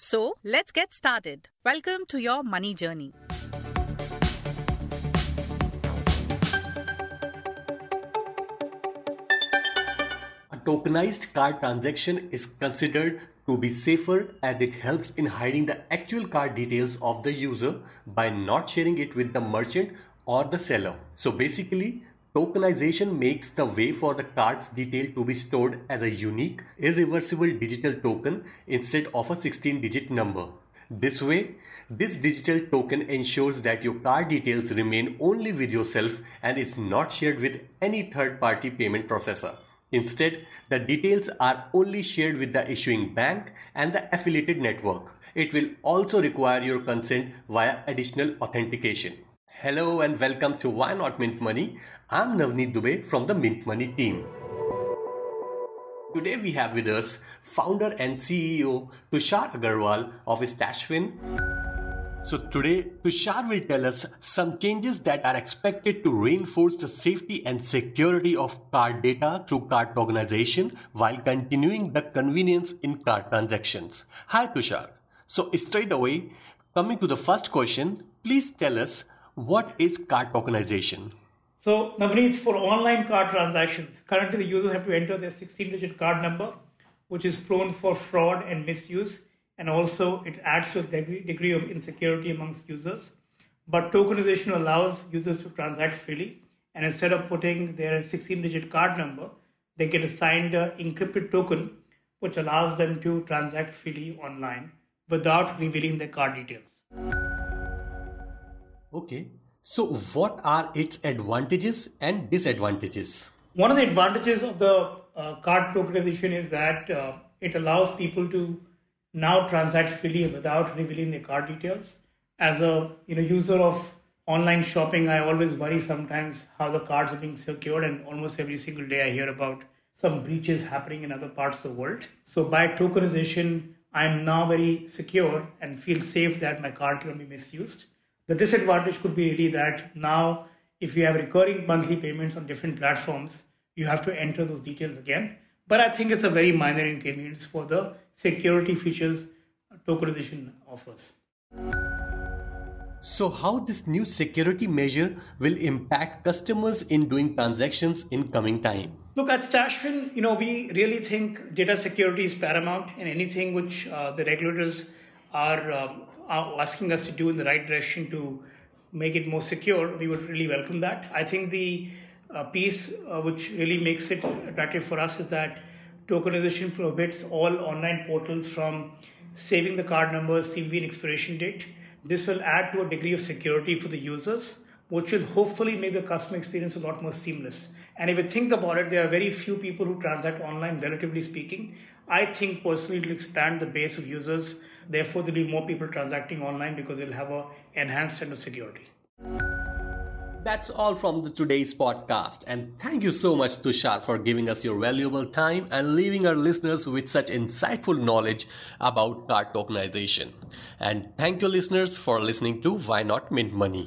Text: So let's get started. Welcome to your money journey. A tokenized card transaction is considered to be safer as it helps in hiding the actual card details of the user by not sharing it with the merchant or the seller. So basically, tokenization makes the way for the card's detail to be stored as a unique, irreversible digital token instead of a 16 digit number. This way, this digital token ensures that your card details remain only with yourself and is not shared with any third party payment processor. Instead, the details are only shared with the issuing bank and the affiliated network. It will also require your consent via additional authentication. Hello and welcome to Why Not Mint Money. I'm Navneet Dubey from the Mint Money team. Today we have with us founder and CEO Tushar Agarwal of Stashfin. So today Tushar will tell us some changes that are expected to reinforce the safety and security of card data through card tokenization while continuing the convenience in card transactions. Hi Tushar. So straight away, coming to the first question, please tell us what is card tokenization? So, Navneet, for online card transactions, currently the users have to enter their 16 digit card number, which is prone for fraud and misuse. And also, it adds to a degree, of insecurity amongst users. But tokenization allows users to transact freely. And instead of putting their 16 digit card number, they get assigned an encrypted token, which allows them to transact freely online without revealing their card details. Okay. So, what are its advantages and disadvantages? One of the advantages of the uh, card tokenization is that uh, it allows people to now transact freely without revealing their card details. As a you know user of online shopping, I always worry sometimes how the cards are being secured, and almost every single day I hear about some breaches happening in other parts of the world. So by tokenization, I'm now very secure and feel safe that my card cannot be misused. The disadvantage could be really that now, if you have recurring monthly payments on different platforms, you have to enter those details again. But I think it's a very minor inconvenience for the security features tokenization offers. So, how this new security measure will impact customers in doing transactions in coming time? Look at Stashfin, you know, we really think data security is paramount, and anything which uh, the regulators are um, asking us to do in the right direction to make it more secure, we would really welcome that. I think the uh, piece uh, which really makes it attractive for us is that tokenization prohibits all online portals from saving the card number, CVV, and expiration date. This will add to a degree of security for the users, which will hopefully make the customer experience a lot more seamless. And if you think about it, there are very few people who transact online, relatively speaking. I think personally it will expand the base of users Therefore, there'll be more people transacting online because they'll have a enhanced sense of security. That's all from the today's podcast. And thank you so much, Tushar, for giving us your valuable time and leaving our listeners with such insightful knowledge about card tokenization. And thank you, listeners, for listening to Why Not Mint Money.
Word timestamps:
So 0.00 0.38
let's 0.44 0.70
get 0.70 0.94
started. 0.94 1.48
Welcome 1.64 2.06
to 2.10 2.18
your 2.18 2.44
money 2.44 2.72
journey. 2.72 3.14
A 10.52 10.56
tokenized 10.58 11.34
card 11.34 11.58
transaction 11.58 12.28
is 12.30 12.46
considered 12.46 13.20
to 13.48 13.58
be 13.58 13.68
safer 13.68 14.32
as 14.40 14.62
it 14.62 14.76
helps 14.76 15.10
in 15.16 15.26
hiding 15.26 15.66
the 15.66 15.92
actual 15.92 16.28
card 16.28 16.54
details 16.54 16.96
of 17.02 17.24
the 17.24 17.32
user 17.32 17.80
by 18.06 18.30
not 18.30 18.70
sharing 18.70 18.98
it 18.98 19.16
with 19.16 19.32
the 19.32 19.40
merchant 19.40 19.96
or 20.26 20.44
the 20.44 20.60
seller. 20.60 20.94
So 21.16 21.32
basically, 21.32 22.04
tokenization 22.38 23.18
makes 23.18 23.48
the 23.48 23.64
way 23.64 23.90
for 23.90 24.14
the 24.14 24.22
card's 24.22 24.68
detail 24.68 25.06
to 25.14 25.24
be 25.24 25.34
stored 25.34 25.80
as 25.88 26.02
a 26.04 26.10
unique, 26.10 26.62
irreversible 26.78 27.50
digital 27.62 27.94
token 27.94 28.44
instead 28.68 29.08
of 29.12 29.28
a 29.32 29.34
16 29.34 29.80
digit 29.80 30.08
number. 30.08 30.46
This 30.88 31.20
way, 31.20 31.56
this 31.90 32.14
digital 32.14 32.60
token 32.70 33.02
ensures 33.02 33.62
that 33.62 33.82
your 33.82 33.96
card 33.96 34.28
details 34.28 34.72
remain 34.72 35.16
only 35.18 35.50
with 35.50 35.72
yourself 35.72 36.20
and 36.40 36.56
is 36.58 36.78
not 36.78 37.10
shared 37.10 37.40
with 37.40 37.66
any 37.82 38.02
third 38.02 38.40
party 38.40 38.70
payment 38.70 39.08
processor. 39.08 39.56
Instead, 39.90 40.46
the 40.68 40.78
details 40.78 41.28
are 41.40 41.64
only 41.74 42.02
shared 42.02 42.38
with 42.38 42.52
the 42.52 42.70
issuing 42.70 43.14
bank 43.14 43.52
and 43.74 43.92
the 43.92 44.08
affiliated 44.14 44.60
network. 44.60 45.12
It 45.34 45.52
will 45.52 45.70
also 45.82 46.22
require 46.22 46.62
your 46.62 46.82
consent 46.82 47.34
via 47.48 47.78
additional 47.88 48.36
authentication. 48.40 49.14
Hello 49.60 50.02
and 50.02 50.20
welcome 50.20 50.56
to 50.58 50.70
Why 50.70 50.94
Not 50.94 51.18
Mint 51.18 51.40
Money. 51.40 51.78
I'm 52.10 52.38
Navneet 52.38 52.72
Dubey 52.72 53.04
from 53.04 53.26
the 53.26 53.34
Mint 53.34 53.66
Money 53.66 53.88
team. 53.88 54.24
Today 56.14 56.36
we 56.36 56.52
have 56.52 56.74
with 56.74 56.86
us 56.86 57.18
founder 57.42 57.92
and 57.98 58.18
CEO 58.18 58.88
Tushar 59.10 59.50
Agarwal 59.50 60.12
of 60.28 60.42
Stashfin. 60.42 61.10
So 62.24 62.38
today 62.38 62.86
Tushar 63.02 63.48
will 63.48 63.66
tell 63.72 63.84
us 63.84 64.06
some 64.20 64.58
changes 64.58 65.00
that 65.00 65.26
are 65.26 65.34
expected 65.34 66.04
to 66.04 66.14
reinforce 66.14 66.76
the 66.76 66.86
safety 66.86 67.44
and 67.44 67.60
security 67.60 68.36
of 68.36 68.70
card 68.70 69.02
data 69.02 69.44
through 69.48 69.66
card 69.66 69.92
tokenization 69.96 70.72
while 70.92 71.16
continuing 71.16 71.92
the 71.92 72.02
convenience 72.02 72.74
in 72.84 72.98
card 72.98 73.28
transactions. 73.28 74.06
Hi 74.28 74.46
Tushar. 74.46 74.90
So 75.26 75.50
straight 75.56 75.90
away, 75.90 76.30
coming 76.76 76.98
to 76.98 77.08
the 77.08 77.16
first 77.16 77.50
question, 77.50 78.04
please 78.22 78.52
tell 78.52 78.78
us 78.78 79.04
what 79.46 79.74
is 79.78 79.98
card 79.98 80.32
tokenization? 80.32 81.12
So, 81.58 81.94
Navneet, 81.98 82.34
for 82.34 82.56
online 82.56 83.06
card 83.06 83.30
transactions, 83.30 84.02
currently 84.06 84.38
the 84.38 84.44
users 84.44 84.72
have 84.72 84.84
to 84.86 84.94
enter 84.94 85.16
their 85.16 85.30
16 85.30 85.70
digit 85.70 85.96
card 85.96 86.22
number, 86.22 86.52
which 87.06 87.24
is 87.24 87.36
prone 87.36 87.72
for 87.72 87.94
fraud 87.94 88.44
and 88.48 88.66
misuse. 88.66 89.20
And 89.56 89.68
also, 89.68 90.22
it 90.24 90.40
adds 90.44 90.72
to 90.72 90.80
a 90.80 90.82
degree, 90.82 91.52
of 91.52 91.70
insecurity 91.70 92.30
amongst 92.30 92.68
users. 92.68 93.12
But 93.68 93.92
tokenization 93.92 94.54
allows 94.54 95.04
users 95.12 95.40
to 95.42 95.50
transact 95.50 95.94
freely. 95.94 96.42
And 96.74 96.84
instead 96.84 97.12
of 97.12 97.28
putting 97.28 97.76
their 97.76 98.02
16 98.02 98.42
digit 98.42 98.70
card 98.70 98.98
number, 98.98 99.30
they 99.76 99.88
get 99.88 100.02
assigned 100.02 100.54
an 100.54 100.70
encrypted 100.78 101.30
token, 101.30 101.76
which 102.20 102.36
allows 102.36 102.76
them 102.76 103.00
to 103.02 103.22
transact 103.22 103.74
freely 103.74 104.18
online 104.22 104.72
without 105.08 105.58
revealing 105.60 105.98
their 105.98 106.08
card 106.08 106.34
details. 106.34 107.27
Okay. 108.92 109.32
So, 109.62 109.86
what 109.86 110.40
are 110.44 110.70
its 110.74 110.98
advantages 111.04 111.96
and 112.00 112.30
disadvantages? 112.30 113.32
One 113.54 113.70
of 113.70 113.76
the 113.76 113.82
advantages 113.82 114.42
of 114.42 114.58
the 114.58 114.96
uh, 115.14 115.34
card 115.42 115.74
tokenization 115.74 116.32
is 116.32 116.48
that 116.50 116.90
uh, 116.90 117.12
it 117.42 117.54
allows 117.54 117.94
people 117.96 118.26
to 118.30 118.58
now 119.12 119.46
transact 119.46 119.90
freely 119.90 120.26
without 120.26 120.74
revealing 120.76 121.10
their 121.10 121.20
card 121.20 121.48
details. 121.48 121.98
As 122.38 122.62
a 122.62 122.92
you 123.06 123.14
know 123.14 123.20
user 123.20 123.58
of 123.58 123.92
online 124.26 124.62
shopping, 124.62 125.08
I 125.08 125.18
always 125.18 125.54
worry 125.54 125.80
sometimes 125.80 126.46
how 126.58 126.70
the 126.70 126.80
cards 126.80 127.12
are 127.12 127.16
being 127.16 127.36
secured, 127.36 127.84
and 127.84 128.06
almost 128.06 128.40
every 128.40 128.56
single 128.56 128.86
day 128.86 129.02
I 129.06 129.10
hear 129.10 129.28
about 129.28 129.64
some 129.92 130.24
breaches 130.24 130.64
happening 130.64 131.02
in 131.02 131.12
other 131.12 131.28
parts 131.28 131.64
of 131.64 131.72
the 131.72 131.80
world. 131.82 132.06
So 132.24 132.44
by 132.44 132.68
tokenization, 132.68 133.74
I'm 133.92 134.24
now 134.24 134.46
very 134.46 134.86
secure 134.86 135.46
and 135.60 135.78
feel 135.78 136.00
safe 136.00 136.40
that 136.40 136.62
my 136.62 136.70
card 136.70 137.00
cannot 137.00 137.18
be 137.18 137.26
misused. 137.26 137.84
The 138.28 138.34
disadvantage 138.34 139.00
could 139.00 139.16
be 139.16 139.30
really 139.30 139.48
that 139.48 139.96
now, 139.96 140.46
if 140.80 140.96
you 140.96 141.04
have 141.06 141.16
recurring 141.16 141.66
monthly 141.66 141.96
payments 141.96 142.36
on 142.36 142.46
different 142.46 142.78
platforms, 142.78 143.42
you 143.74 143.86
have 143.86 144.02
to 144.02 144.20
enter 144.20 144.44
those 144.44 144.62
details 144.62 144.98
again. 144.98 145.36
But 145.66 145.80
I 145.80 145.88
think 145.88 146.10
it's 146.10 146.24
a 146.24 146.30
very 146.30 146.52
minor 146.52 146.86
inconvenience 146.86 147.44
for 147.44 147.64
the 147.64 147.94
security 148.14 148.74
features 148.74 149.28
tokenization 149.86 150.52
offers. 150.66 151.12
So, 153.00 153.30
how 153.30 153.60
this 153.60 153.86
new 153.86 154.04
security 154.04 154.66
measure 154.66 155.14
will 155.38 155.56
impact 155.56 156.24
customers 156.24 156.82
in 156.82 157.08
doing 157.08 157.34
transactions 157.34 158.06
in 158.10 158.28
coming 158.28 158.60
time? 158.60 158.92
Look 159.14 159.30
at 159.30 159.40
Stashfin, 159.40 160.14
you 160.14 160.20
know, 160.20 160.34
we 160.34 160.70
really 160.72 160.98
think 160.98 161.54
data 161.54 161.76
security 161.76 162.24
is 162.24 162.34
paramount, 162.34 162.90
and 162.98 163.08
anything 163.08 163.54
which 163.54 163.88
uh, 163.88 164.10
the 164.10 164.24
regulators 164.24 164.90
are 165.32 165.72
um, 165.72 166.02
asking 166.28 166.92
us 166.92 167.06
to 167.06 167.12
do 167.12 167.30
in 167.30 167.36
the 167.36 167.44
right 167.44 167.66
direction 167.66 168.10
to 168.10 168.42
make 168.92 169.16
it 169.16 169.26
more 169.26 169.42
secure, 169.42 169.96
we 169.96 170.08
would 170.08 170.28
really 170.28 170.46
welcome 170.46 170.80
that. 170.80 171.10
I 171.12 171.24
think 171.24 171.50
the 171.50 171.90
uh, 172.30 172.44
piece 172.44 172.94
uh, 173.06 173.20
which 173.20 173.50
really 173.52 173.78
makes 173.78 174.10
it 174.10 174.24
attractive 174.24 174.84
for 174.84 174.98
us 174.98 175.20
is 175.20 175.28
that 175.28 175.58
tokenization 176.06 176.74
prohibits 176.74 177.24
all 177.30 177.58
online 177.58 178.04
portals 178.06 178.48
from 178.48 178.92
saving 179.34 179.76
the 179.76 179.84
card 179.84 180.12
number, 180.12 180.40
CVV, 180.40 180.78
and 180.78 180.86
expiration 180.86 181.38
date. 181.38 181.66
This 182.04 182.26
will 182.26 182.42
add 182.42 182.72
to 182.72 182.82
a 182.82 182.88
degree 182.88 183.12
of 183.12 183.20
security 183.20 183.78
for 183.78 183.88
the 183.88 183.98
users, 183.98 184.64
which 184.88 185.12
will 185.12 185.24
hopefully 185.26 185.76
make 185.76 185.92
the 185.92 186.02
customer 186.02 186.38
experience 186.38 186.76
a 186.76 186.80
lot 186.80 187.02
more 187.02 187.12
seamless. 187.12 187.74
And 187.96 188.10
if 188.10 188.16
you 188.16 188.24
think 188.24 188.52
about 188.52 188.78
it, 188.78 188.90
there 188.90 189.04
are 189.04 189.08
very 189.08 189.30
few 189.30 189.56
people 189.56 189.84
who 189.84 190.00
transact 190.00 190.40
online, 190.40 190.80
relatively 190.80 191.20
speaking. 191.20 191.76
I 192.08 192.26
think 192.26 192.62
personally 192.62 192.98
it 192.98 193.06
will 193.06 193.12
expand 193.12 193.60
the 193.60 193.66
base 193.66 193.98
of 193.98 194.06
users 194.06 194.62
Therefore, 194.88 195.22
there'll 195.22 195.44
be 195.44 195.50
more 195.50 195.66
people 195.66 195.86
transacting 195.88 196.42
online 196.42 196.74
because 196.74 196.98
they'll 196.98 197.12
have 197.12 197.30
a 197.30 197.44
enhanced 197.74 198.18
sense 198.18 198.32
of 198.32 198.38
security. 198.38 198.86
That's 200.44 200.70
all 200.70 200.94
from 200.94 201.22
the 201.22 201.30
today's 201.30 201.74
podcast. 201.74 202.44
And 202.46 202.78
thank 202.78 203.02
you 203.02 203.10
so 203.10 203.36
much, 203.36 203.58
Tushar, 203.58 204.02
for 204.02 204.16
giving 204.16 204.48
us 204.48 204.64
your 204.64 204.78
valuable 204.78 205.26
time 205.26 205.68
and 205.70 205.94
leaving 205.94 206.26
our 206.26 206.34
listeners 206.34 206.86
with 206.86 207.06
such 207.08 207.26
insightful 207.26 208.02
knowledge 208.02 208.46
about 208.80 209.28
card 209.28 209.52
tokenization. 209.52 210.32
And 210.80 211.10
thank 211.18 211.42
you, 211.42 211.48
listeners, 211.48 211.98
for 211.98 212.18
listening 212.18 212.62
to 212.62 212.78
Why 212.78 213.02
Not 213.02 213.30
Mint 213.30 213.52
Money. 213.52 213.86